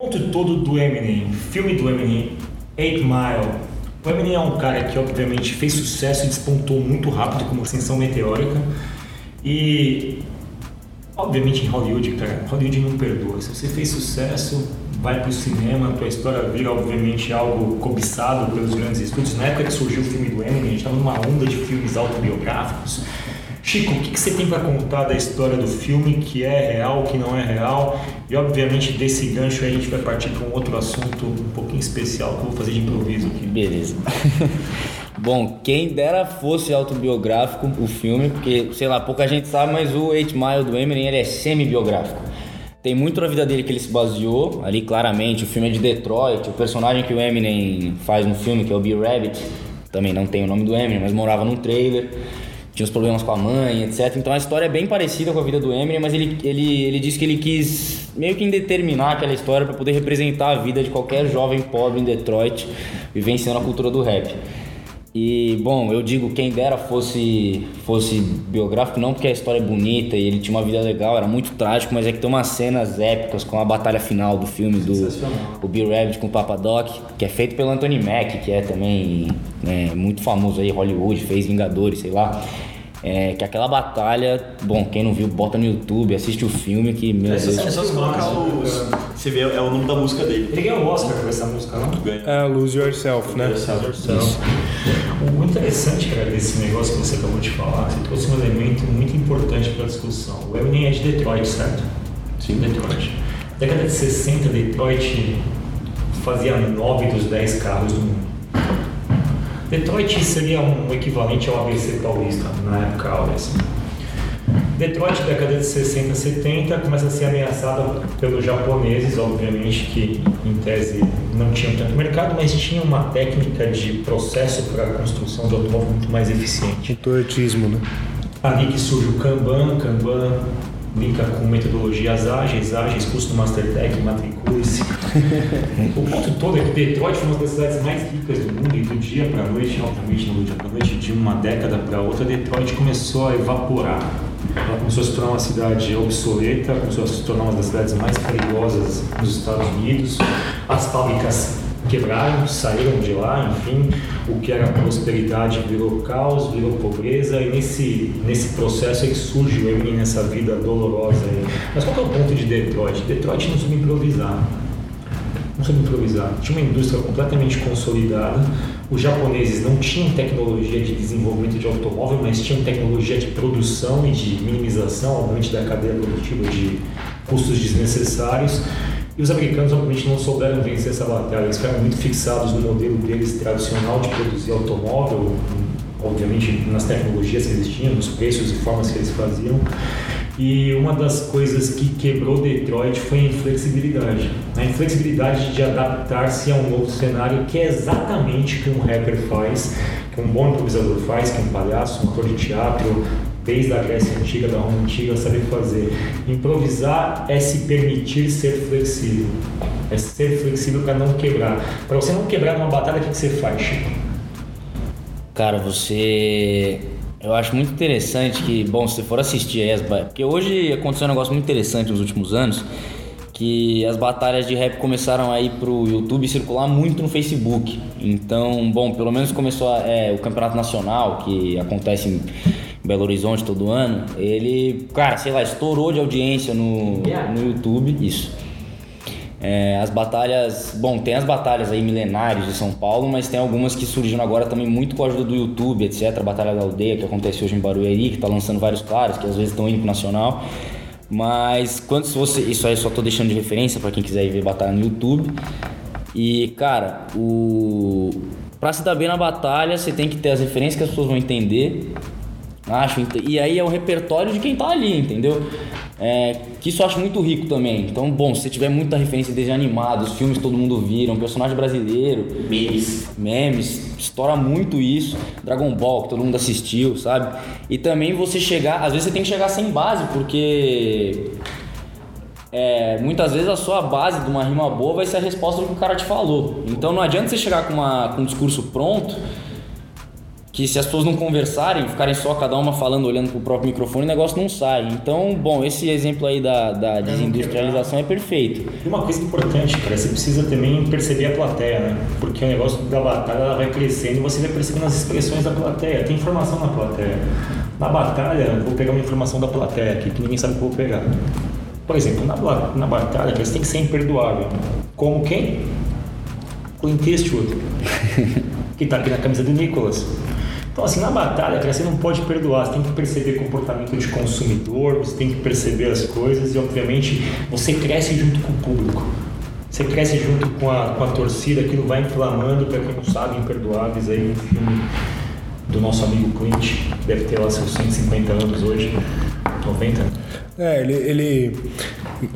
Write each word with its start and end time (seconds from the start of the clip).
O 0.00 0.04
ponto 0.04 0.30
todo 0.30 0.56
do 0.58 0.78
Eminem, 0.78 1.32
filme 1.32 1.74
do 1.74 1.90
Eminem, 1.90 2.38
8 2.78 3.02
Mile. 3.02 3.50
O 4.06 4.08
Eminem 4.08 4.34
é 4.36 4.38
um 4.38 4.56
cara 4.56 4.84
que 4.84 4.96
obviamente 4.96 5.54
fez 5.54 5.72
sucesso 5.72 6.22
e 6.22 6.28
despontou 6.28 6.80
muito 6.80 7.10
rápido 7.10 7.48
como 7.48 7.62
ascensão 7.62 7.96
meteórica. 7.96 8.62
E 9.44 10.22
obviamente 11.16 11.66
em 11.66 11.68
Hollywood, 11.68 12.12
cara, 12.12 12.46
Hollywood 12.48 12.78
não 12.78 12.96
perdoa. 12.96 13.42
Se 13.42 13.52
você 13.52 13.66
fez 13.66 13.88
sucesso, 13.88 14.68
vai 15.02 15.18
para 15.18 15.30
o 15.30 15.32
cinema, 15.32 15.92
tua 15.94 16.06
história 16.06 16.48
vira 16.48 16.70
obviamente 16.70 17.32
algo 17.32 17.78
cobiçado 17.78 18.52
pelos 18.52 18.74
grandes 18.74 19.00
estúdios. 19.00 19.36
Na 19.36 19.46
época 19.46 19.64
que 19.64 19.72
surgiu 19.72 20.02
o 20.02 20.04
filme 20.04 20.28
do 20.28 20.44
Eminem, 20.44 20.60
a 20.60 20.64
gente 20.66 20.76
estava 20.76 20.94
numa 20.94 21.14
onda 21.14 21.44
de 21.44 21.56
filmes 21.56 21.96
autobiográficos. 21.96 23.02
Chico, 23.68 23.92
o 23.92 24.00
que, 24.00 24.12
que 24.12 24.18
você 24.18 24.30
tem 24.30 24.46
para 24.46 24.60
contar 24.60 25.04
da 25.04 25.14
história 25.14 25.54
do 25.54 25.68
filme, 25.68 26.14
que 26.14 26.42
é 26.42 26.72
real, 26.72 27.02
que 27.02 27.18
não 27.18 27.36
é 27.36 27.44
real? 27.44 28.02
E 28.30 28.34
obviamente 28.34 28.92
desse 28.92 29.26
gancho 29.26 29.62
aí 29.62 29.72
a 29.72 29.74
gente 29.74 29.88
vai 29.88 30.00
partir 30.00 30.30
para 30.30 30.48
um 30.48 30.54
outro 30.54 30.74
assunto 30.74 31.26
um 31.26 31.50
pouquinho 31.54 31.78
especial 31.78 32.30
que 32.30 32.38
eu 32.38 32.44
vou 32.44 32.52
fazer 32.52 32.72
de 32.72 32.78
improviso 32.78 33.26
aqui. 33.26 33.46
Beleza. 33.46 33.94
Bom, 35.20 35.60
quem 35.62 35.90
dera 35.90 36.24
fosse 36.24 36.72
autobiográfico 36.72 37.70
o 37.78 37.86
filme, 37.86 38.30
porque, 38.30 38.70
sei 38.72 38.88
lá, 38.88 39.00
pouca 39.00 39.28
gente 39.28 39.46
sabe, 39.48 39.70
mas 39.70 39.94
o 39.94 40.06
8 40.06 40.34
Mile 40.34 40.64
do 40.64 40.74
Eminem 40.74 41.06
ele 41.06 41.18
é 41.18 41.24
semi-biográfico. 41.24 42.22
Tem 42.82 42.94
muito 42.94 43.20
na 43.20 43.26
vida 43.26 43.44
dele 43.44 43.64
que 43.64 43.72
ele 43.72 43.80
se 43.80 43.90
baseou, 43.90 44.62
ali 44.64 44.80
claramente, 44.80 45.44
o 45.44 45.46
filme 45.46 45.68
é 45.68 45.72
de 45.72 45.78
Detroit, 45.78 46.48
o 46.48 46.52
personagem 46.52 47.02
que 47.02 47.12
o 47.12 47.20
Eminem 47.20 47.92
faz 48.06 48.24
no 48.24 48.34
filme, 48.34 48.64
que 48.64 48.72
é 48.72 48.76
o 48.76 48.80
B. 48.80 48.94
Rabbit, 48.94 49.38
também 49.92 50.14
não 50.14 50.26
tem 50.26 50.42
o 50.44 50.46
nome 50.46 50.64
do 50.64 50.74
Eminem, 50.74 51.00
mas 51.00 51.12
morava 51.12 51.44
num 51.44 51.56
trailer 51.56 52.08
tinha 52.78 52.84
os 52.84 52.90
problemas 52.90 53.24
com 53.24 53.32
a 53.32 53.36
mãe, 53.36 53.82
etc. 53.82 54.14
Então 54.16 54.32
a 54.32 54.36
história 54.36 54.66
é 54.66 54.68
bem 54.68 54.86
parecida 54.86 55.32
com 55.32 55.40
a 55.40 55.42
vida 55.42 55.58
do 55.58 55.72
Eminem, 55.72 55.98
mas 55.98 56.14
ele, 56.14 56.38
ele, 56.44 56.84
ele 56.84 57.00
disse 57.00 57.18
que 57.18 57.24
ele 57.24 57.36
quis 57.36 58.08
meio 58.16 58.36
que 58.36 58.44
indeterminar 58.44 59.16
aquela 59.16 59.32
história 59.32 59.66
para 59.66 59.74
poder 59.74 59.90
representar 59.90 60.50
a 60.50 60.54
vida 60.62 60.80
de 60.80 60.88
qualquer 60.88 61.26
jovem 61.26 61.60
pobre 61.60 61.98
em 62.00 62.04
Detroit, 62.04 62.68
vivenciando 63.12 63.58
a 63.58 63.62
cultura 63.62 63.90
do 63.90 64.00
rap. 64.00 64.32
E, 65.20 65.56
bom, 65.56 65.92
eu 65.92 66.00
digo 66.00 66.30
quem 66.30 66.48
dera 66.48 66.78
fosse 66.78 67.66
fosse 67.84 68.20
biográfico, 68.20 69.00
não 69.00 69.12
porque 69.12 69.26
a 69.26 69.32
história 69.32 69.58
é 69.58 69.60
bonita 69.60 70.16
e 70.16 70.24
ele 70.24 70.38
tinha 70.38 70.56
uma 70.56 70.64
vida 70.64 70.80
legal, 70.80 71.16
era 71.16 71.26
muito 71.26 71.56
trágico, 71.56 71.92
mas 71.92 72.06
é 72.06 72.12
que 72.12 72.18
tem 72.18 72.28
umas 72.30 72.46
cenas 72.46 73.00
épicas 73.00 73.42
com 73.42 73.58
a 73.58 73.64
batalha 73.64 73.98
final 73.98 74.38
do 74.38 74.46
filme 74.46 74.78
do 74.78 74.92
o 75.60 75.66
Bill 75.66 75.90
Rabbit 75.90 76.20
com 76.20 76.28
o 76.28 76.30
Papa 76.30 76.54
Doc, 76.54 76.88
que 77.18 77.24
é 77.24 77.28
feito 77.28 77.56
pelo 77.56 77.68
Anthony 77.70 78.00
Mack, 78.00 78.44
que 78.44 78.52
é 78.52 78.60
também 78.60 79.26
né, 79.60 79.90
muito 79.92 80.22
famoso 80.22 80.60
aí, 80.60 80.70
Hollywood, 80.70 81.20
fez 81.22 81.46
Vingadores, 81.46 81.98
sei 81.98 82.12
lá. 82.12 82.40
É, 83.02 83.34
que 83.34 83.44
aquela 83.44 83.68
batalha, 83.68 84.54
bom, 84.62 84.84
quem 84.86 85.04
não 85.04 85.14
viu, 85.14 85.28
bota 85.28 85.56
no 85.56 85.64
YouTube, 85.64 86.14
assiste 86.16 86.44
o 86.44 86.48
filme 86.48 86.92
que, 86.92 87.12
meu 87.12 87.30
Deus. 87.30 87.58
é 87.58 87.70
só 87.70 87.82
você 87.84 87.92
colocar 87.92 88.28
os. 88.28 88.88
Você 89.14 89.30
vê, 89.30 89.40
é 89.40 89.60
o 89.60 89.70
nome 89.70 89.84
da 89.84 89.94
música 89.94 90.24
dele. 90.24 90.48
Ele 90.52 90.62
ganhou 90.62 90.80
o 90.80 90.86
Oscar 90.88 91.16
por 91.16 91.28
essa 91.28 91.46
música, 91.46 91.76
não? 91.78 91.90
Ganha. 91.90 92.22
É, 92.26 92.42
Lose 92.44 92.76
Yourself, 92.76 93.36
né? 93.38 93.54
O 95.38 95.44
interessante, 95.44 96.08
cara, 96.08 96.30
desse 96.30 96.58
negócio 96.58 96.94
que 96.94 97.06
você 97.06 97.16
acabou 97.16 97.38
de 97.38 97.50
falar, 97.50 97.88
você 97.88 98.00
trouxe 98.04 98.30
um 98.30 98.34
elemento 98.34 98.84
muito 98.84 99.16
importante 99.16 99.70
para 99.70 99.84
a 99.84 99.86
discussão. 99.86 100.50
O 100.50 100.56
Eminem 100.56 100.86
é 100.86 100.90
de 100.90 101.00
Detroit, 101.00 101.46
certo? 101.46 101.82
Sim. 102.40 102.58
Detroit. 102.58 103.12
Década 103.58 103.84
de 103.84 103.92
60, 103.92 104.48
Detroit 104.48 105.36
fazia 106.24 106.56
9 106.56 107.06
dos 107.06 107.24
10 107.24 107.62
carros 107.62 107.92
do 107.92 108.00
mundo. 108.00 108.27
Detroit 109.70 110.24
seria 110.24 110.60
um 110.60 110.92
equivalente 110.92 111.50
ao 111.50 111.66
ABC 111.66 111.98
paulista 112.02 112.48
na 112.64 112.78
época 112.78 113.08
áurea. 113.10 113.34
assim. 113.34 113.58
Detroit, 114.78 115.20
década 115.24 115.58
de 115.58 115.64
60, 115.64 116.14
70, 116.14 116.78
começa 116.78 117.06
a 117.06 117.10
ser 117.10 117.26
ameaçada 117.26 118.00
pelos 118.20 118.44
japoneses, 118.44 119.18
obviamente, 119.18 119.86
que 119.92 120.22
em 120.46 120.54
tese 120.54 121.04
não 121.34 121.52
tinham 121.52 121.76
tanto 121.76 121.94
mercado, 121.94 122.36
mas 122.36 122.52
tinham 122.52 122.84
uma 122.84 123.04
técnica 123.04 123.66
de 123.66 123.94
processo 124.04 124.62
para 124.70 124.84
a 124.84 124.90
construção 124.94 125.48
de 125.48 125.54
automóvel 125.54 125.90
muito 125.90 126.10
mais 126.10 126.30
eficiente. 126.30 126.94
Toyotismo, 126.94 127.68
né? 127.68 127.80
Ali 128.42 128.68
que 128.68 128.78
surge 128.78 129.08
o 129.08 129.14
Kanban, 129.14 129.78
Kanban 129.78 130.38
linka 130.96 131.24
com 131.24 131.46
metodologias 131.46 132.26
ágeis, 132.26 132.74
ágeis, 132.74 133.04
curso 133.06 133.28
do 133.28 133.34
Mastertech, 133.34 134.00
matricule-se. 134.02 134.82
o 135.96 136.02
ponto 136.02 136.30
todo 136.38 136.58
é 136.58 136.64
que 136.64 136.70
Detroit 136.72 137.16
foi 137.16 137.28
uma 137.28 137.38
das 137.38 137.50
cidades 137.50 137.82
mais 137.82 138.02
ricas 138.10 138.38
do 138.38 138.52
mundo 138.52 138.76
e 138.76 138.80
do 138.82 138.96
dia 138.98 139.26
para 139.26 139.44
a 139.44 139.46
noite, 139.46 139.80
obviamente 139.82 140.26
não 140.26 140.34
do 140.34 140.44
dia 140.44 140.54
para 140.54 140.68
a 140.68 140.70
noite, 140.70 140.94
de 140.96 141.12
uma 141.12 141.34
década 141.34 141.78
para 141.78 142.00
outra, 142.00 142.24
Detroit 142.24 142.72
começou 142.74 143.28
a 143.28 143.34
evaporar. 143.34 144.00
Ela 144.54 144.78
começou 144.78 145.02
a 145.02 145.06
se 145.06 145.12
tornar 145.12 145.30
uma 145.30 145.38
cidade 145.38 145.96
obsoleta, 145.96 146.74
começou 146.74 147.04
a 147.04 147.06
se 147.06 147.22
tornar 147.22 147.44
uma 147.44 147.52
das 147.52 147.66
cidades 147.66 147.94
mais 147.94 148.16
perigosas 148.18 149.04
nos 149.20 149.36
Estados 149.36 149.66
Unidos. 149.68 150.18
As 150.68 150.86
fábricas 150.86 151.57
quebraram, 151.88 152.46
saíram 152.46 153.00
de 153.00 153.12
lá, 153.12 153.50
enfim, 153.50 153.90
o 154.28 154.38
que 154.40 154.52
era 154.52 154.68
prosperidade 154.68 155.60
virou 155.68 156.02
caos, 156.02 156.52
virou 156.52 156.72
pobreza, 156.72 157.40
e 157.40 157.50
nesse, 157.50 158.14
nesse 158.24 158.50
processo 158.54 159.04
é 159.04 159.08
que 159.08 159.14
surge 159.14 159.60
o 159.62 159.70
Eminem 159.70 159.94
nessa 159.94 160.22
vida 160.24 160.54
dolorosa 160.56 161.24
aí. 161.24 161.44
Mas 161.74 161.84
qual 161.84 161.96
é 161.96 162.00
o 162.00 162.08
ponto 162.08 162.34
de 162.34 162.44
Detroit? 162.44 163.02
Detroit 163.02 163.48
não 163.48 163.58
soube 163.58 163.74
improvisar. 163.76 164.48
Não 165.56 165.64
soube 165.64 165.80
improvisar. 165.80 166.34
Tinha 166.40 166.58
uma 166.58 166.68
indústria 166.68 167.02
completamente 167.02 167.58
consolidada. 167.58 168.44
Os 168.90 169.00
japoneses 169.00 169.64
não 169.64 169.76
tinham 169.76 170.10
tecnologia 170.10 170.80
de 170.80 170.94
desenvolvimento 170.94 171.58
de 171.58 171.66
automóvel, 171.66 172.20
mas 172.22 172.40
tinham 172.40 172.62
tecnologia 172.62 173.18
de 173.18 173.26
produção 173.28 174.06
e 174.06 174.12
de 174.12 174.42
minimização, 174.42 175.20
obviamente, 175.20 175.52
da 175.52 175.64
cadeia 175.64 175.94
produtiva 175.94 176.48
de 176.48 176.78
custos 177.26 177.58
desnecessários. 177.58 178.62
E 179.18 179.22
os 179.22 179.32
americanos, 179.32 179.72
obviamente, 179.72 180.08
não 180.08 180.16
souberam 180.16 180.62
vencer 180.62 180.92
essa 180.92 181.04
batalha. 181.04 181.46
Eles 181.46 181.56
ficaram 181.56 181.80
muito 181.80 181.96
fixados 181.96 182.52
no 182.52 182.60
modelo 182.60 182.96
deles 182.98 183.40
tradicional 183.40 183.98
de 183.98 184.08
produzir 184.10 184.52
automóvel, 184.52 185.34
obviamente 186.00 186.52
nas 186.70 186.84
tecnologias 186.84 187.44
que 187.44 187.52
eles 187.52 187.66
tinham, 187.66 187.96
nos 187.96 188.06
preços 188.10 188.52
e 188.52 188.54
formas 188.54 188.92
que 188.92 188.98
eles 188.98 189.10
faziam. 189.10 189.58
E 190.38 190.72
uma 190.74 190.92
das 190.92 191.22
coisas 191.32 191.70
que 191.70 191.88
quebrou 191.96 192.40
Detroit 192.40 193.00
foi 193.00 193.18
a 193.18 193.24
inflexibilidade. 193.24 194.30
A 194.56 194.64
inflexibilidade 194.64 195.52
de 195.52 195.64
adaptar-se 195.64 196.52
a 196.52 196.54
um 196.54 196.70
novo 196.70 196.88
cenário 196.88 197.44
que 197.46 197.58
é 197.58 197.66
exatamente 197.66 198.60
o 198.60 198.62
que 198.62 198.70
um 198.70 198.78
rapper 198.78 199.16
faz, 199.22 199.74
que 200.14 200.20
um 200.20 200.28
bom 200.28 200.50
improvisador 200.50 200.96
faz, 200.98 201.30
que 201.30 201.42
um 201.42 201.48
palhaço, 201.48 202.06
um 202.06 202.10
ator 202.12 202.24
de 202.24 202.34
teatro, 202.34 203.04
desde 203.48 203.72
a 203.72 203.82
Grécia 203.82 204.14
Antiga, 204.18 204.46
da 204.46 204.58
Roma 204.58 204.82
Antiga, 204.82 205.16
sabe 205.16 205.38
fazer. 205.50 205.90
Improvisar 206.28 207.24
é 207.30 207.40
se 207.40 207.66
permitir 207.66 208.30
ser 208.30 208.52
flexível. 208.68 209.24
É 209.90 209.96
ser 209.96 210.36
flexível 210.42 210.82
para 210.82 210.92
não 210.94 211.14
quebrar. 211.14 211.58
Para 211.88 211.96
você 211.96 212.12
não 212.12 212.26
quebrar 212.26 212.58
numa 212.58 212.68
batalha, 212.68 212.98
o 212.98 213.00
que 213.00 213.08
que 213.08 213.16
você 213.16 213.30
faz, 213.30 213.58
Chico? 213.62 213.90
Cara, 215.32 215.58
você. 215.58 216.80
Eu 217.22 217.34
acho 217.34 217.56
muito 217.56 217.72
interessante 217.72 218.42
que, 218.42 218.64
bom, 218.64 218.86
se 218.86 219.02
for 219.02 219.18
assistir 219.18 219.62
aí 219.62 219.72
as 219.72 219.80
ba- 219.80 220.04
Porque 220.04 220.22
hoje 220.22 220.70
aconteceu 220.72 221.06
um 221.06 221.08
negócio 221.08 221.32
muito 221.32 221.44
interessante 221.44 221.90
nos 221.90 222.00
últimos 222.00 222.34
anos, 222.34 222.62
que 223.32 223.84
as 223.86 223.96
batalhas 223.96 224.46
de 224.46 224.54
rap 224.54 224.76
começaram 224.76 225.32
a 225.32 225.40
ir 225.40 225.50
pro 225.58 225.86
YouTube 225.88 226.28
circular 226.28 226.68
muito 226.68 227.02
no 227.02 227.08
Facebook. 227.08 227.80
Então, 228.00 228.70
bom, 228.70 228.92
pelo 228.92 229.10
menos 229.10 229.32
começou 229.32 229.72
a- 229.72 229.78
é, 229.80 230.12
o 230.12 230.18
Campeonato 230.18 230.54
Nacional, 230.56 231.22
que 231.24 231.58
acontece 231.58 232.08
em 232.08 232.20
Belo 232.88 233.02
Horizonte 233.02 233.44
todo 233.44 233.70
ano, 233.70 234.06
ele, 234.16 234.88
cara, 234.94 235.18
sei 235.18 235.30
lá, 235.30 235.42
estourou 235.42 235.92
de 235.92 236.00
audiência 236.00 236.54
no, 236.54 237.02
no 237.34 237.46
YouTube, 237.46 237.94
isso. 238.00 238.32
É, 239.40 239.78
as 239.80 239.90
batalhas, 239.90 240.74
bom, 240.80 240.98
tem 240.98 241.14
as 241.14 241.22
batalhas 241.22 241.70
aí 241.70 241.82
milenares 241.82 242.46
de 242.46 242.52
São 242.52 242.72
Paulo, 242.72 243.06
mas 243.08 243.28
tem 243.28 243.38
algumas 243.38 243.76
que 243.76 243.84
surgiram 243.84 244.24
agora 244.24 244.46
também 244.46 244.66
muito 244.66 244.96
com 244.96 245.04
a 245.04 245.08
ajuda 245.08 245.24
do 245.24 245.34
YouTube, 245.34 245.84
etc. 245.84 246.18
A 246.18 246.22
Batalha 246.22 246.54
da 246.54 246.62
Aldeia, 246.62 246.96
que 246.96 247.04
acontece 247.04 247.44
hoje 247.44 247.54
em 247.54 247.60
Barueri, 247.60 248.10
que 248.10 248.16
tá 248.16 248.26
lançando 248.26 248.58
vários 248.58 248.80
caras, 248.80 249.18
que 249.18 249.26
às 249.26 249.36
vezes 249.36 249.50
estão 249.50 249.68
indo 249.68 249.78
pro 249.78 249.86
Nacional. 249.86 250.42
Mas 251.10 251.78
quando 251.78 252.06
você, 252.06 252.40
isso 252.40 252.66
aí 252.66 252.76
só 252.76 252.90
tô 252.90 253.00
deixando 253.00 253.28
de 253.28 253.34
referência 253.34 253.78
para 253.78 253.90
quem 253.90 254.02
quiser 254.02 254.24
ir 254.24 254.30
ver 254.30 254.42
batalha 254.42 254.72
no 254.72 254.80
YouTube. 254.80 255.30
E, 256.14 256.48
cara, 256.56 257.06
o 257.14 258.10
pra 258.58 258.72
se 258.72 258.82
dar 258.82 258.94
bem 258.94 259.06
na 259.06 259.16
batalha, 259.16 259.78
você 259.78 259.92
tem 259.92 260.08
que 260.08 260.16
ter 260.16 260.30
as 260.30 260.40
referências 260.40 260.76
que 260.76 260.82
as 260.82 260.90
pessoas 260.90 261.06
vão 261.06 261.16
entender. 261.16 261.92
Acho, 262.68 263.06
e 263.24 263.38
aí 263.38 263.58
é 263.58 263.64
o 263.64 263.68
repertório 263.68 264.32
de 264.32 264.38
quem 264.38 264.54
tá 264.54 264.68
ali, 264.68 264.98
entendeu? 264.98 265.42
É, 265.98 266.36
que 266.60 266.68
isso 266.68 266.82
eu 266.82 266.86
acho 266.86 267.00
muito 267.00 267.20
rico 267.20 267.46
também. 267.46 267.86
Então, 267.86 268.10
bom, 268.10 268.34
se 268.34 268.42
você 268.42 268.50
tiver 268.50 268.68
muita 268.68 268.96
referência 268.96 269.34
desde 269.34 269.50
animados, 269.50 270.12
filmes 270.12 270.36
que 270.36 270.42
todo 270.42 270.56
mundo 270.56 270.80
viram, 270.80 271.16
personagem 271.16 271.56
brasileiro, 271.56 272.26
Memes. 272.48 273.10
memes, 273.16 273.98
estoura 273.98 274.36
muito 274.36 274.80
isso. 274.80 275.16
Dragon 275.42 275.74
Ball, 275.74 276.02
que 276.02 276.10
todo 276.10 276.22
mundo 276.22 276.36
assistiu, 276.36 276.96
sabe? 276.96 277.36
E 277.68 277.78
também 277.78 278.12
você 278.12 278.38
chegar, 278.38 278.82
às 278.82 278.92
vezes 278.92 279.04
você 279.04 279.10
tem 279.10 279.22
que 279.22 279.28
chegar 279.28 279.48
sem 279.48 279.70
base, 279.70 280.04
porque 280.12 281.32
é, 282.52 282.98
muitas 282.98 283.32
vezes 283.32 283.48
a 283.48 283.56
sua 283.56 283.82
base 283.82 284.20
de 284.20 284.30
uma 284.30 284.44
rima 284.44 284.70
boa 284.70 284.94
vai 284.94 285.06
ser 285.06 285.16
a 285.16 285.20
resposta 285.20 285.62
do 285.62 285.66
que 285.68 285.72
o 285.72 285.76
cara 285.76 285.96
te 285.96 286.04
falou. 286.04 286.64
Então 286.68 286.92
não 286.92 287.02
adianta 287.02 287.28
você 287.28 287.36
chegar 287.36 287.66
com, 287.66 287.74
uma, 287.74 288.10
com 288.10 288.22
um 288.22 288.24
discurso 288.24 288.64
pronto 288.64 289.16
que 290.58 290.66
se 290.66 290.76
as 290.76 290.86
pessoas 290.86 291.04
não 291.04 291.14
conversarem, 291.14 291.88
ficarem 291.88 292.14
só 292.14 292.34
cada 292.34 292.56
uma 292.56 292.72
falando, 292.72 293.06
olhando 293.06 293.30
pro 293.30 293.38
próprio 293.38 293.68
microfone, 293.68 294.04
o 294.04 294.08
negócio 294.08 294.36
não 294.36 294.48
sai. 294.48 294.88
Então, 294.88 295.32
bom, 295.40 295.64
esse 295.64 295.88
exemplo 295.88 296.26
aí 296.26 296.40
da, 296.40 296.72
da 296.72 297.00
desindustrialização 297.00 298.00
é 298.00 298.02
perfeito. 298.02 298.68
E 298.84 298.88
uma 298.88 299.02
coisa 299.02 299.22
importante, 299.22 299.78
cara, 299.78 299.96
você 299.96 300.08
precisa 300.08 300.42
também 300.50 300.84
perceber 300.86 301.26
a 301.26 301.30
plateia, 301.30 301.78
né? 301.78 301.96
Porque 302.18 302.44
o 302.44 302.48
negócio 302.48 302.82
da 302.86 303.00
batalha 303.00 303.38
ela 303.38 303.54
vai 303.54 303.70
crescendo 303.70 304.16
e 304.16 304.18
você 304.18 304.40
vai 304.40 304.50
percebendo 304.50 304.86
as 304.86 304.96
expressões 304.96 305.44
da 305.44 305.52
plateia. 305.52 306.02
Tem 306.02 306.16
informação 306.16 306.58
na 306.58 306.66
plateia. 306.66 307.18
Na 307.78 307.88
batalha, 307.88 308.60
vou 308.64 308.74
pegar 308.74 308.90
uma 308.90 309.00
informação 309.00 309.38
da 309.38 309.46
plateia 309.46 309.92
aqui, 309.92 310.10
que 310.10 310.20
ninguém 310.20 310.38
sabe 310.38 310.54
o 310.54 310.56
que 310.56 310.64
eu 310.64 310.68
vou 310.70 310.76
pegar. 310.76 311.04
Por 311.86 311.94
exemplo, 311.94 312.26
na, 312.26 312.34
na 312.74 312.86
batalha, 312.88 313.32
você 313.32 313.52
tem 313.52 313.62
que 313.62 313.68
ser 313.68 313.78
imperdoável. 313.78 314.48
Como 314.96 315.22
quem? 315.22 315.60
Clint 316.80 317.06
Eastwood, 317.06 317.46
que 318.76 318.82
está 318.82 318.96
aqui 318.96 319.10
na 319.10 319.18
camisa 319.18 319.44
do 319.44 319.52
Nicolas. 319.52 320.04
Então, 320.78 320.86
assim, 320.86 321.00
na 321.00 321.10
batalha, 321.10 321.58
cara, 321.58 321.72
você 321.72 321.82
não 321.82 321.96
pode 321.96 322.20
perdoar, 322.20 322.66
você 322.66 322.74
tem 322.74 322.82
que 322.82 322.92
perceber 322.92 323.32
comportamento 323.32 323.96
de 323.96 324.06
consumidor, 324.06 324.98
você 324.98 325.16
tem 325.16 325.30
que 325.30 325.40
perceber 325.40 325.90
as 325.90 326.04
coisas 326.04 326.54
e, 326.54 326.58
obviamente, 326.58 327.20
você 327.50 327.72
cresce 327.72 328.14
junto 328.14 328.38
com 328.38 328.52
o 328.52 328.56
público. 328.58 329.04
Você 329.68 329.82
cresce 329.82 330.18
junto 330.18 330.48
com 330.50 330.70
a, 330.70 330.90
com 330.90 331.02
a 331.02 331.08
torcida, 331.08 331.62
aquilo 331.62 331.82
vai 331.82 332.02
inflamando, 332.02 332.66
para 332.66 332.78
quem 332.78 332.94
não 332.94 333.02
sabe, 333.02 333.38
Imperdoáveis 333.38 334.08
aí, 334.08 334.30
um 334.30 334.36
filme 334.36 334.80
do 335.68 335.80
nosso 335.80 336.04
amigo 336.04 336.30
Clint, 336.38 336.74
que 337.00 337.06
deve 337.08 337.24
ter 337.24 337.40
lá 337.40 337.50
seus 337.50 337.72
150 337.72 338.32
anos 338.34 338.62
hoje, 338.62 338.96
90. 339.66 340.06
É, 340.60 340.80
ele, 340.80 340.92
ele 340.92 341.56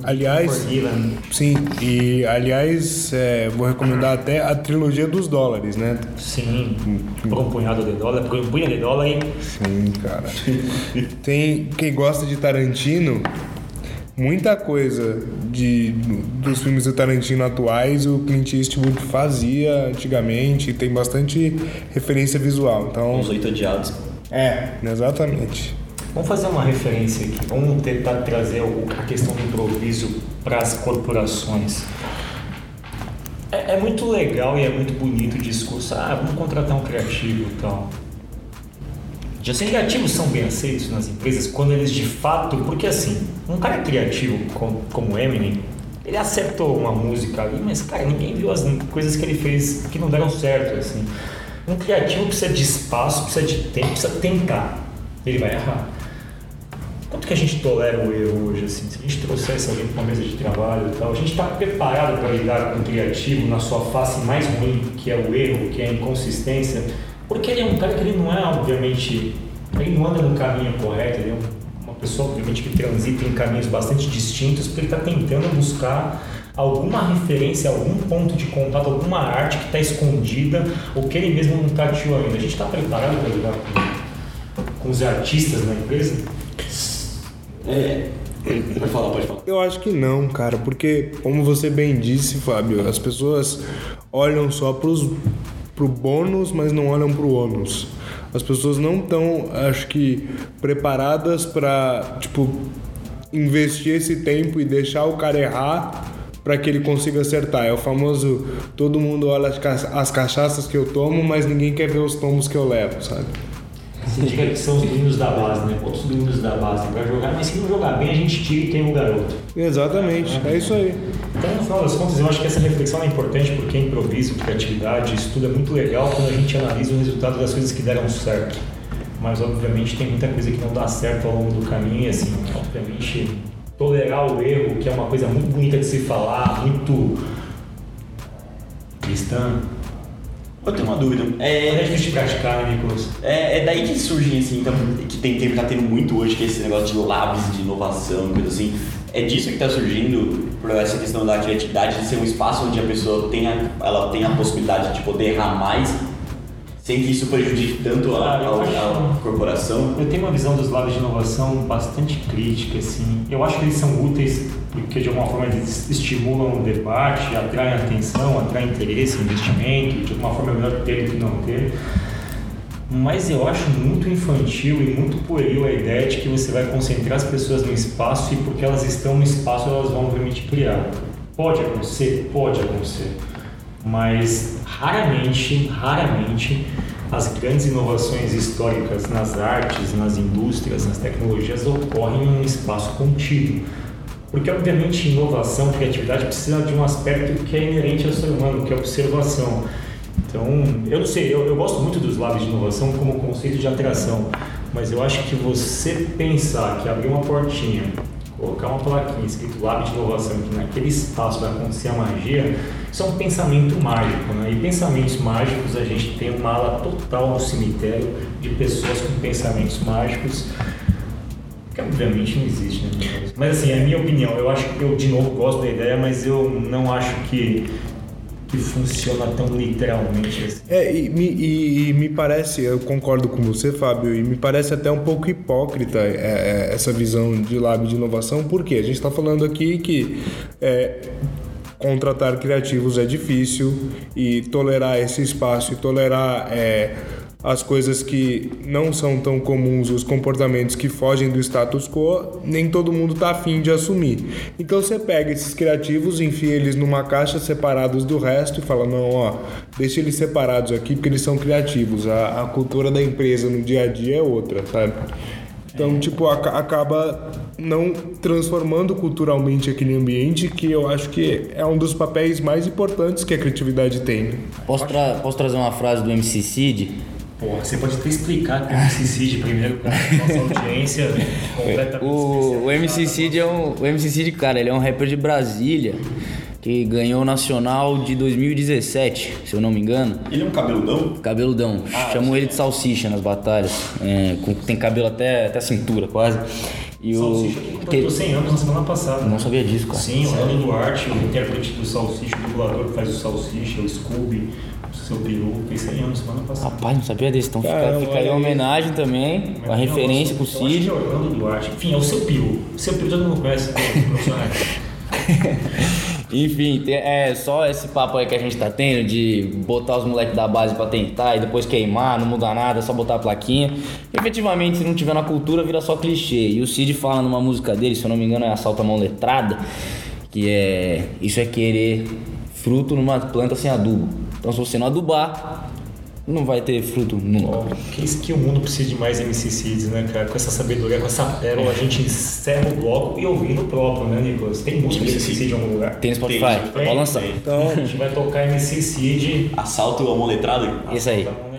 aliás, 0.03 0.67
sim, 1.31 1.55
e 1.81 2.25
aliás, 2.25 3.13
é, 3.13 3.49
vou 3.49 3.67
recomendar 3.67 4.15
até 4.15 4.41
a 4.41 4.55
trilogia 4.55 5.07
dos 5.07 5.29
dólares, 5.29 5.77
né? 5.77 5.99
Sim, 6.17 6.77
por 7.29 7.39
um 7.39 7.51
punhado 7.51 7.85
de 7.85 7.93
dólar, 7.93 8.23
por 8.25 8.39
um 8.39 8.47
punhado 8.47 8.73
de 8.73 8.81
dólar, 8.81 9.07
hein? 9.07 9.19
Sim, 9.41 9.93
cara. 10.03 10.25
Tem 11.23 11.67
quem 11.77 11.95
gosta 11.95 12.27
de 12.27 12.37
Tarantino, 12.37 13.23
muita 14.17 14.57
coisa 14.57 15.23
de, 15.51 15.93
dos 16.43 16.63
filmes 16.63 16.85
do 16.85 16.93
Tarantino 16.93 17.45
atuais 17.45 18.07
o 18.07 18.21
Clint 18.21 18.53
Eastwood 18.53 19.01
fazia 19.03 19.87
antigamente, 19.87 20.73
tem 20.73 20.93
bastante 20.93 21.57
referência 21.91 22.39
visual. 22.39 22.89
Então, 22.91 23.21
Os 23.21 23.29
Oito 23.29 23.49
Odiados. 23.49 23.93
É, 24.31 24.71
exatamente. 24.85 25.82
Vamos 26.15 26.29
fazer 26.29 26.49
uma 26.49 26.63
referência 26.63 27.27
aqui. 27.27 27.39
Vamos 27.47 27.83
tentar 27.83 28.17
trazer 28.23 28.63
a 28.99 29.03
questão 29.05 29.35
do 29.35 29.43
improviso 29.43 30.21
para 30.45 30.59
as 30.59 30.75
corporações. 30.75 31.85
É, 33.51 33.73
é, 33.73 33.81
muito 33.81 34.11
legal 34.11 34.59
e 34.59 34.63
é 34.63 34.69
muito 34.69 34.93
bonito 34.93 35.37
o 35.37 35.39
discurso. 35.39 35.95
Ah, 35.95 36.15
vamos 36.23 36.35
contratar 36.35 36.77
um 36.77 36.83
criativo 36.83 37.51
e 37.51 37.55
tal. 37.63 37.89
Já 39.43 39.53
os 39.53 39.59
criativos 39.59 40.11
são 40.13 40.27
bem 40.29 40.45
aceitos 40.45 40.91
nas 40.91 41.09
empresas 41.09 41.47
quando 41.47 41.73
eles 41.73 41.91
de 41.91 42.05
fato. 42.05 42.59
Porque 42.59 42.87
assim, 42.87 43.27
um 43.49 43.57
cara 43.57 43.79
criativo 43.79 44.39
como, 44.53 44.83
como 44.93 45.19
Eminem, 45.19 45.61
ele 46.05 46.19
acertou 46.19 46.77
uma 46.77 46.93
música 46.93 47.43
ali, 47.43 47.59
mas 47.65 47.81
cara, 47.81 48.05
ninguém 48.05 48.35
viu 48.35 48.51
as 48.51 48.63
coisas 48.91 49.17
que 49.17 49.25
ele 49.25 49.39
fez 49.39 49.87
que 49.91 49.99
não 49.99 50.11
deram 50.11 50.29
certo. 50.29 50.79
Assim. 50.79 51.07
Um 51.67 51.77
criativo 51.77 52.27
precisa 52.27 52.53
de 52.53 52.63
espaço, 52.63 53.25
precisa 53.25 53.47
de 53.47 53.69
tempo, 53.71 53.89
precisa 53.89 54.11
tentar. 54.21 54.79
Ele 55.25 55.39
vai 55.39 55.55
errar. 55.55 56.02
Quanto 57.13 57.27
que 57.27 57.35
a 57.35 57.37
gente 57.37 57.61
tolera 57.61 57.99
o 57.99 58.11
erro 58.11 58.49
hoje, 58.49 58.65
assim? 58.65 58.89
Se 58.89 58.99
a 58.99 59.03
gente 59.03 59.19
trouxesse 59.27 59.69
alguém 59.69 59.87
para 59.89 60.01
uma 60.01 60.09
mesa 60.09 60.23
de 60.23 60.35
trabalho 60.35 60.89
e 60.89 60.97
tal, 60.97 61.13
a 61.13 61.15
gente 61.15 61.33
está 61.33 61.45
preparado 61.45 62.19
para 62.19 62.31
lidar 62.31 62.73
com 62.73 62.79
o 62.79 62.83
criativo 62.83 63.47
na 63.49 63.61
sua 63.61 63.81
face 63.81 64.25
mais 64.25 64.47
ruim, 64.47 64.81
que 64.97 65.11
é 65.11 65.17
o 65.17 65.35
erro, 65.35 65.69
que 65.69 65.83
é 65.83 65.91
a 65.91 65.93
inconsistência, 65.93 66.83
porque 67.29 67.51
ele 67.51 67.61
é 67.61 67.65
um 67.67 67.77
cara 67.77 67.93
que 67.93 68.01
ele 68.01 68.17
não 68.17 68.33
é, 68.33 68.43
obviamente, 68.43 69.37
ele 69.79 69.91
não 69.91 70.07
anda 70.07 70.23
no 70.23 70.35
caminho 70.35 70.73
correto, 70.79 71.21
ele 71.21 71.31
é 71.33 71.37
uma 71.85 71.95
pessoa, 71.97 72.31
obviamente, 72.31 72.63
que 72.63 72.75
transita 72.75 73.27
em 73.27 73.33
caminhos 73.35 73.67
bastante 73.67 74.09
distintos, 74.09 74.69
porque 74.69 74.81
ele 74.81 74.87
está 74.87 75.01
tentando 75.01 75.55
buscar 75.55 76.27
alguma 76.57 77.09
referência, 77.09 77.69
algum 77.69 77.95
ponto 78.09 78.35
de 78.37 78.47
contato, 78.47 78.89
alguma 78.89 79.19
arte 79.19 79.59
que 79.59 79.67
está 79.67 79.79
escondida, 79.79 80.67
ou 80.95 81.03
que 81.03 81.19
ele 81.19 81.35
mesmo 81.35 81.59
não 81.59 81.69
tateou 81.69 82.17
ainda. 82.17 82.39
A 82.39 82.41
gente 82.41 82.55
está 82.55 82.65
preparado 82.65 83.21
para 83.21 83.35
lidar 83.35 83.53
com, 83.53 84.63
com 84.81 84.89
os 84.89 85.03
artistas 85.03 85.67
na 85.67 85.75
empresa? 85.75 86.42
É. 87.67 88.09
Pode 88.79 88.91
falar, 88.91 89.11
pode 89.11 89.27
falar. 89.27 89.43
Eu 89.47 89.61
acho 89.61 89.81
que 89.81 89.91
não, 89.91 90.29
cara, 90.29 90.59
porque, 90.59 91.13
como 91.23 91.45
você 91.45 91.71
bem 91.71 91.99
disse, 91.99 92.39
Fábio, 92.39 92.87
as 92.89 92.99
pessoas 92.99 93.63
olham 94.11 94.51
só 94.51 94.73
pros, 94.73 95.09
pro 95.77 95.87
bônus, 95.87 96.51
mas 96.51 96.73
não 96.73 96.89
olham 96.89 97.13
pro 97.13 97.31
ônus. 97.31 97.87
As 98.35 98.43
pessoas 98.43 98.79
não 98.79 98.97
estão, 98.97 99.51
acho 99.53 99.87
que, 99.87 100.29
preparadas 100.61 101.47
para, 101.47 102.19
tipo, 102.21 102.49
investir 103.33 103.95
esse 103.95 104.17
tempo 104.17 104.61
e 104.61 104.65
deixar 104.65 105.05
o 105.05 105.17
cara 105.17 105.39
errar 105.39 106.13
para 106.43 106.59
que 106.59 106.69
ele 106.69 106.81
consiga 106.81 107.21
acertar. 107.21 107.67
É 107.67 107.73
o 107.73 107.77
famoso 107.77 108.47
todo 108.77 108.99
mundo 108.99 109.29
olha 109.29 109.49
as 109.95 110.11
cachaças 110.11 110.67
que 110.67 110.77
eu 110.77 110.87
tomo, 110.93 111.23
mas 111.23 111.47
ninguém 111.47 111.73
quer 111.75 111.89
ver 111.89 112.01
os 112.01 112.17
tomos 112.17 112.49
que 112.49 112.57
eu 112.57 112.67
levo, 112.67 113.03
sabe? 113.03 113.27
Você 114.13 114.27
diga 114.27 114.45
que 114.45 114.59
são 114.59 114.77
os 114.77 114.85
meninos 114.85 115.17
da 115.17 115.31
base, 115.31 115.65
né? 115.65 115.79
Outros 115.83 116.05
meninos 116.05 116.43
da 116.43 116.55
base 116.57 116.87
vai 116.93 117.09
jogar, 117.09 117.33
mas 117.33 117.47
se 117.47 117.59
não 117.59 117.67
jogar 117.67 117.93
bem, 117.93 118.11
a 118.11 118.15
gente 118.15 118.45
tira 118.45 118.67
e 118.67 118.71
tem 118.71 118.85
um 118.85 118.93
garoto. 118.93 119.35
Exatamente, 119.57 120.39
é 120.45 120.57
isso 120.59 120.75
aí. 120.75 120.95
Então, 121.35 121.55
no 121.55 121.63
final 121.63 121.83
das 121.83 121.95
contas, 121.95 122.19
eu 122.21 122.29
acho 122.29 122.41
que 122.43 122.47
essa 122.47 122.61
reflexão 122.61 123.03
é 123.03 123.07
importante 123.07 123.53
porque 123.53 123.79
improviso, 123.79 124.35
criatividade, 124.35 125.15
isso 125.15 125.31
tudo 125.33 125.47
é 125.47 125.49
muito 125.49 125.73
legal 125.73 126.11
quando 126.15 126.29
a 126.29 126.33
gente 126.33 126.55
analisa 126.59 126.93
o 126.93 126.99
resultado 126.99 127.39
das 127.39 127.55
coisas 127.55 127.73
que 127.73 127.81
deram 127.81 128.07
certo. 128.07 128.59
Mas, 129.19 129.41
obviamente, 129.41 129.97
tem 129.97 130.11
muita 130.11 130.29
coisa 130.29 130.51
que 130.51 130.59
não 130.59 130.75
dá 130.75 130.87
certo 130.87 131.27
ao 131.29 131.35
longo 131.35 131.53
do 131.53 131.67
caminho 131.67 132.11
assim, 132.11 132.35
obviamente, 132.55 133.31
tolerar 133.79 134.31
o 134.31 134.43
erro, 134.43 134.77
que 134.77 134.91
é 134.91 134.93
uma 134.93 135.07
coisa 135.07 135.27
muito 135.27 135.51
bonita 135.51 135.79
de 135.79 135.87
se 135.87 136.01
falar, 136.01 136.67
muito 136.67 137.19
cristã, 139.01 139.61
eu 140.65 140.73
tenho 140.73 140.87
uma 140.87 140.97
dúvida. 140.97 141.25
É, 141.39 141.69
é 141.69 141.83
difícil 141.83 142.07
de 142.07 142.13
praticar, 142.13 142.63
né, 142.63 142.77
Nicolas? 142.77 143.09
É, 143.23 143.59
é 143.59 143.65
daí 143.65 143.87
que 143.87 143.99
surgem, 143.99 144.39
assim, 144.39 144.61
então, 144.61 144.73
que 145.09 145.19
tem, 145.19 145.39
tem, 145.39 145.55
tá 145.55 145.65
tendo 145.65 145.83
muito 145.83 146.17
hoje, 146.17 146.37
que 146.37 146.45
é 146.45 146.47
esse 146.47 146.61
negócio 146.61 146.95
de 146.95 146.99
labs, 146.99 147.57
de 147.57 147.63
inovação, 147.63 148.29
coisa 148.29 148.49
assim. 148.49 148.75
É 149.13 149.23
disso 149.23 149.49
que 149.49 149.55
está 149.55 149.69
surgindo, 149.69 150.49
por 150.61 150.71
essa 150.71 150.99
questão 150.99 151.27
da 151.27 151.39
criatividade, 151.39 152.01
de 152.01 152.07
ser 152.07 152.17
um 152.17 152.25
espaço 152.25 152.65
onde 152.67 152.81
a 152.81 152.85
pessoa 152.85 153.29
tenha, 153.29 153.73
ela 153.81 154.11
tem 154.11 154.25
a 154.25 154.31
possibilidade 154.31 154.95
de 154.95 155.03
poder 155.03 155.35
errar 155.35 155.57
mais 155.57 155.95
sem 156.83 157.01
que 157.01 157.13
isso 157.13 157.27
prejudique 157.27 157.81
tanto 157.85 158.17
a, 158.17 158.39
a, 158.39 159.13
a, 159.15 159.17
corporação? 159.23 159.95
Eu 159.99 160.07
tenho 160.07 160.25
uma 160.25 160.33
visão 160.33 160.57
dos 160.57 160.69
lados 160.69 160.93
de 160.93 160.99
inovação 160.99 161.65
bastante 161.69 162.17
crítica, 162.29 162.79
assim. 162.79 163.25
Eu 163.31 163.45
acho 163.45 163.59
que 163.61 163.67
eles 163.67 163.77
são 163.77 164.05
úteis 164.05 164.51
porque 164.73 165.01
de 165.01 165.09
alguma 165.09 165.29
forma 165.29 165.47
eles 165.47 165.89
estimulam 165.89 166.61
o 166.61 166.63
debate, 166.65 167.37
atraem 167.37 167.75
atenção, 167.75 168.37
atraem 168.41 168.71
interesse, 168.71 169.17
investimento, 169.19 170.07
de 170.07 170.13
alguma 170.13 170.35
forma 170.35 170.51
é 170.51 170.55
melhor 170.55 170.81
ter 170.83 171.05
do 171.05 171.11
que 171.13 171.17
não 171.19 171.43
ter. 171.43 171.73
Mas 172.91 173.31
eu 173.31 173.47
acho 173.47 173.71
muito 173.71 174.09
infantil 174.09 174.83
e 174.83 174.93
muito 174.99 175.19
pueril 175.25 175.65
a 175.65 175.73
ideia 175.73 176.09
de 176.09 176.17
que 176.17 176.29
você 176.29 176.51
vai 176.51 176.67
concentrar 176.67 177.17
as 177.17 177.25
pessoas 177.25 177.65
no 177.65 177.73
espaço 177.73 178.35
e 178.35 178.37
porque 178.39 178.65
elas 178.65 178.83
estão 178.83 179.17
no 179.17 179.23
espaço 179.23 179.69
elas 179.69 179.91
vão 179.91 180.07
obviamente 180.07 180.43
criar. 180.49 180.91
Pode 181.37 181.61
acontecer? 181.61 182.29
Pode 182.33 182.61
acontecer 182.61 183.17
mas 183.85 184.59
raramente, 184.79 185.67
raramente 185.69 186.67
as 187.11 187.29
grandes 187.39 187.67
inovações 187.67 188.33
históricas 188.33 189.09
nas 189.09 189.39
artes, 189.39 189.95
nas 189.97 190.17
indústrias, 190.17 190.87
nas 190.87 190.97
tecnologias 190.97 191.67
ocorrem 191.67 192.25
em 192.25 192.39
um 192.39 192.43
espaço 192.43 192.93
contido. 192.97 193.67
Porque, 194.31 194.51
obviamente, 194.51 195.11
inovação, 195.11 195.71
criatividade 195.73 196.25
precisa 196.25 196.63
de 196.63 196.73
um 196.73 196.83
aspecto 196.83 197.45
que 197.45 197.55
é 197.55 197.71
inerente 197.71 198.07
ao 198.07 198.15
ser 198.15 198.29
humano, 198.29 198.65
que 198.65 198.73
é 198.73 198.77
a 198.77 198.79
observação. 198.79 199.65
Então, 200.27 200.47
eu 200.91 201.01
não 201.01 201.07
sei, 201.07 201.33
eu, 201.33 201.47
eu 201.47 201.55
gosto 201.55 201.83
muito 201.83 202.01
dos 202.01 202.17
lados 202.17 202.43
de 202.43 202.49
inovação 202.49 202.93
como 202.93 203.21
conceito 203.21 203.59
de 203.59 203.69
atração, 203.69 204.31
mas 204.73 204.91
eu 204.91 205.03
acho 205.03 205.23
que 205.25 205.37
você 205.37 206.09
pensar 206.17 206.81
que 206.83 206.89
abrir 206.89 207.09
uma 207.09 207.21
portinha, 207.21 207.83
colocar 208.39 208.69
uma 208.69 208.79
plaquinha 208.79 209.27
escrito 209.27 209.63
Lab 209.63 209.85
de 209.85 209.93
Inovação, 209.95 210.41
que 210.41 210.57
naquele 210.57 210.89
espaço 210.89 211.41
vai 211.41 211.51
acontecer 211.51 211.89
a 211.89 211.93
magia, 211.93 212.57
isso 212.93 213.03
é 213.03 213.07
um 213.07 213.17
pensamento 213.17 213.83
mágico, 213.83 214.35
né? 214.35 214.51
E 214.53 214.57
pensamentos 214.57 215.19
mágicos, 215.19 215.77
a 215.77 215.85
gente 215.85 216.19
tem 216.19 216.31
uma 216.31 216.51
ala 216.51 216.81
total 216.81 217.31
no 217.31 217.41
cemitério 217.41 218.07
de 218.43 218.51
pessoas 218.51 219.01
com 219.01 219.19
pensamentos 219.19 219.81
mágicos, 219.83 220.49
que 221.75 221.81
obviamente 221.81 222.39
não 222.39 222.45
existe, 222.45 222.85
né? 222.85 223.33
Mas 223.35 223.59
assim, 223.59 223.71
é 223.73 223.81
a 223.81 223.85
minha 223.85 223.97
opinião. 223.97 224.33
Eu 224.33 224.51
acho 224.51 224.69
que 224.69 224.83
eu, 224.83 224.95
de 224.95 225.09
novo, 225.09 225.31
gosto 225.31 225.63
da 225.63 225.71
ideia, 225.71 225.97
mas 225.97 226.27
eu 226.27 226.51
não 226.51 226.93
acho 226.93 227.15
que 227.31 227.67
que 228.49 228.59
funciona 228.59 229.29
tão 229.29 229.47
literalmente 229.47 230.45
assim. 230.45 230.61
É, 230.69 230.93
e, 230.93 231.07
e, 231.09 231.89
e, 231.89 231.93
me 231.95 232.11
parece, 232.11 232.63
eu 232.63 232.79
concordo 232.79 233.27
com 233.27 233.41
você, 233.41 233.73
Fábio, 233.73 234.15
e 234.15 234.23
me 234.23 234.37
parece 234.37 234.75
até 234.75 234.91
um 234.91 234.99
pouco 234.99 235.31
hipócrita 235.31 235.99
é, 235.99 236.69
é, 236.69 236.75
essa 236.75 236.93
visão 236.93 237.33
de 237.41 237.59
lab 237.59 237.87
de 237.87 237.95
inovação, 237.95 238.45
porque 238.45 238.75
a 238.75 238.83
gente 238.83 238.97
está 238.97 239.11
falando 239.11 239.43
aqui 239.43 239.79
que 239.79 240.23
é, 240.61 240.99
contratar 241.83 242.39
criativos 242.39 242.97
é 242.97 243.05
difícil 243.05 243.91
e 244.17 244.43
tolerar 244.43 244.99
esse 244.99 245.21
espaço 245.21 245.73
e 245.73 245.77
tolerar 245.77 246.49
é, 246.53 246.95
as 247.45 247.61
coisas 247.63 248.03
que 248.05 248.53
não 248.65 248.93
são 248.93 249.19
tão 249.19 249.41
comuns, 249.41 249.91
os 249.91 250.05
comportamentos 250.05 250.77
que 250.77 250.89
fogem 250.89 251.29
do 251.29 251.41
status 251.41 251.89
quo, 251.89 252.41
nem 252.45 252.71
todo 252.71 252.93
mundo 252.93 253.15
tá 253.15 253.31
afim 253.31 253.61
de 253.61 253.71
assumir. 253.71 254.25
Então 254.59 254.81
você 254.81 254.97
pega 254.99 255.33
esses 255.33 255.53
criativos, 255.53 256.21
enfia 256.21 256.55
eles 256.55 256.77
numa 256.77 257.03
caixa 257.03 257.41
separados 257.41 258.05
do 258.05 258.17
resto 258.19 258.61
e 258.61 258.63
fala: 258.63 258.87
não, 258.87 259.11
ó, 259.11 259.37
deixa 259.77 259.99
eles 259.99 260.15
separados 260.15 260.71
aqui 260.71 260.95
porque 260.95 261.09
eles 261.09 261.21
são 261.23 261.37
criativos. 261.37 262.07
A, 262.07 262.43
a 262.43 262.47
cultura 262.47 262.91
da 262.93 263.03
empresa 263.03 263.49
no 263.51 263.61
dia 263.61 263.83
a 263.83 263.87
dia 263.89 264.19
é 264.19 264.23
outra, 264.23 264.65
sabe? 264.71 264.93
Então, 265.75 265.99
tipo, 265.99 266.27
aca- 266.29 266.51
acaba 266.51 267.33
não 267.63 267.93
transformando 268.21 268.95
culturalmente 268.95 269.71
aquele 269.71 269.95
ambiente 269.95 270.49
que 270.49 270.71
eu 270.71 270.89
acho 270.89 271.09
que 271.11 271.49
é 271.55 271.65
um 271.65 271.77
dos 271.79 271.95
papéis 271.95 272.41
mais 272.41 272.67
importantes 272.67 273.25
que 273.25 273.33
a 273.35 273.39
criatividade 273.39 274.01
tem. 274.01 274.25
né? 274.25 274.35
Posso, 274.67 274.87
tra- 274.87 275.21
posso 275.23 275.37
trazer 275.39 275.57
uma 275.57 275.73
frase 275.73 276.03
do 276.03 276.11
MC 276.11 276.43
Cid? 276.43 276.91
Porra, 277.39 277.65
você 277.65 277.77
pode 277.77 277.95
até 277.97 278.09
explicar 278.09 278.67
que 278.69 278.73
o 278.73 278.77
MC 278.77 279.05
Cid 279.07 279.37
primeiro 279.39 279.77
pra 279.79 279.91
nossa 279.91 280.39
audiência 280.61 281.09
completamente 281.57 282.05
O, 282.05 282.65
o 282.67 282.71
MC 282.71 283.07
Cid 283.07 283.39
é 283.39 283.45
um. 283.47 283.75
O 283.81 283.87
MC 283.87 284.09
Cid, 284.11 284.33
cara, 284.33 284.61
ele 284.61 284.69
é 284.69 284.73
um 284.75 284.79
rapper 284.79 285.09
de 285.09 285.17
Brasília 285.17 285.95
que 286.61 286.85
ganhou 286.85 287.23
o 287.23 287.25
Nacional 287.25 288.05
de 288.05 288.15
2017, 288.15 289.33
se 289.45 289.55
eu 289.55 289.61
não 289.61 289.73
me 289.73 289.81
engano. 289.81 290.21
Ele 290.31 290.43
é 290.43 290.45
um 290.47 290.51
cabeludão? 290.51 291.15
Cabeludão. 291.21 291.83
Chamam 292.13 292.37
ele 292.37 292.47
de 292.47 292.55
salsicha 292.55 293.11
nas 293.11 293.21
batalhas. 293.21 293.73
É, 294.01 294.37
com- 294.45 294.55
tem 294.55 294.77
cabelo 294.77 295.09
até, 295.09 295.47
até 295.47 295.59
a 295.59 295.63
cintura, 295.63 296.07
quase. 296.07 296.39
E 297.03 297.17
o. 297.17 297.19
Salsicha 297.19 297.61
que 297.61 297.73
completou 297.79 298.11
100 298.11 298.33
anos 298.35 298.53
na 298.53 298.59
semana 298.59 298.83
passada. 298.83 299.25
Não 299.25 299.39
sabia 299.39 299.65
disso, 299.65 299.87
cara. 299.89 299.99
Sim, 299.99 300.25
o 300.27 300.31
Orlando 300.31 300.63
Duarte, 300.63 301.11
o 301.11 301.15
intérprete 301.17 301.73
do 301.73 301.85
Salsicha, 301.85 302.37
o 302.37 302.49
dublador 302.49 302.85
que 302.87 302.93
faz 302.93 303.09
o 303.09 303.13
Salsicha, 303.19 303.81
o 303.81 303.89
Scooby, 303.89 304.51
o 304.93 304.97
seu 304.97 305.17
peru, 305.17 305.63
fez 305.69 305.81
100 305.81 305.99
anos 306.05 306.19
semana 306.21 306.43
passada. 306.43 306.75
Rapaz, 306.75 306.97
não 306.99 307.05
sabia 307.05 307.33
desse. 307.33 307.49
Então 307.49 307.61
fica, 307.61 307.75
Caramba, 307.75 308.01
fica 308.01 308.13
aí 308.13 308.19
olha 308.21 308.31
a 308.31 308.35
aí. 308.35 308.39
homenagem 308.41 308.93
também, 308.93 309.57
Mas 309.61 309.69
uma 309.69 309.77
referência 309.77 310.35
o 310.37 310.39
que 310.39 310.47
Cid. 310.47 310.89
é 310.89 310.93
Orlando 310.93 311.35
Duarte. 311.35 311.71
Enfim, 311.71 311.93
é 311.93 311.97
o 311.97 312.03
seu 312.03 312.21
peru. 312.21 312.61
O 312.75 312.79
seu 312.79 312.95
peru 312.95 313.09
todo 313.11 313.25
mundo 313.25 313.41
conhece, 313.41 313.73
né, 313.73 313.81
profissionais. 314.09 314.79
Enfim, 316.33 316.83
é 316.89 317.35
só 317.35 317.67
esse 317.67 317.89
papo 317.89 318.17
aí 318.17 318.25
que 318.25 318.35
a 318.35 318.39
gente 318.39 318.57
tá 318.57 318.71
tendo 318.71 319.07
de 319.07 319.51
botar 319.67 319.99
os 319.99 320.05
moleques 320.07 320.35
da 320.35 320.49
base 320.49 320.75
pra 320.75 320.87
tentar 320.87 321.37
e 321.37 321.41
depois 321.41 321.67
queimar, 321.67 322.19
não 322.19 322.27
muda 322.27 322.55
nada, 322.55 322.79
é 322.79 322.83
só 322.83 322.95
botar 322.95 323.17
a 323.17 323.19
plaquinha. 323.19 323.71
Efetivamente, 324.15 324.79
se 324.79 324.85
não 324.85 324.95
tiver 324.95 325.13
na 325.13 325.23
cultura, 325.23 325.63
vira 325.63 325.81
só 325.83 325.97
clichê. 325.97 326.49
E 326.49 326.63
o 326.63 326.67
Cid 326.67 326.95
fala 326.95 327.21
numa 327.21 327.41
música 327.41 327.77
dele, 327.77 327.95
se 327.95 328.05
eu 328.05 328.09
não 328.09 328.17
me 328.17 328.25
engano, 328.25 328.47
é 328.47 328.49
Assalto 328.51 328.81
à 328.81 328.85
Mão 328.85 328.97
Letrada, 328.97 329.59
que 330.31 330.49
é. 330.49 331.07
Isso 331.21 331.39
é 331.39 331.45
querer 331.45 332.07
fruto 332.55 332.97
numa 332.97 333.21
planta 333.21 333.55
sem 333.55 333.71
adubo. 333.71 334.09
Então, 334.39 334.53
se 334.53 334.59
você 334.59 334.79
não 334.79 334.87
adubar, 334.87 335.71
não 336.27 336.45
vai 336.45 336.61
ter 336.61 336.83
fruto 336.83 337.17
nunca. 337.17 337.57
Ó, 337.57 337.65
que, 337.93 338.05
isso 338.05 338.21
que 338.21 338.33
o 338.33 338.37
mundo 338.37 338.61
precisa 338.61 338.89
de 338.89 338.95
mais 338.95 339.21
MC 339.21 339.51
Cids, 339.51 339.89
né, 339.89 340.09
cara? 340.13 340.27
Com 340.27 340.37
essa 340.37 340.51
sabedoria, 340.51 341.01
com 341.01 341.07
essa 341.07 341.25
pérola, 341.25 341.71
a 341.71 341.75
gente 341.75 342.03
encerra 342.03 342.71
o 342.71 342.77
bloco 342.77 343.19
e 343.19 343.27
ouvindo 343.27 343.63
o 343.63 343.65
próprio, 343.65 344.07
né, 344.07 344.21
Nicolas? 344.21 344.63
Tem 344.63 344.81
música 344.81 345.05
de 345.05 345.11
MC 345.13 345.35
Cid 345.35 345.51
em 345.51 345.55
algum 345.55 345.73
lugar? 345.75 345.97
Tem 345.97 346.11
no 346.11 346.17
Spotify, 346.17 346.41
Tem, 346.41 346.85
pode 346.85 346.97
lançar. 346.97 347.27
Então, 347.27 347.71
a 347.71 347.75
gente 347.75 347.97
vai 347.97 348.11
tocar 348.11 348.47
MC 348.49 348.83
Cid. 348.83 349.51
Assalto 349.57 350.03
à 350.03 350.17
mão 350.17 350.27
letrada? 350.27 350.85
Esse 350.93 351.11
aí. 351.11 351.25
Tá 351.25 351.31
bom, 351.33 351.52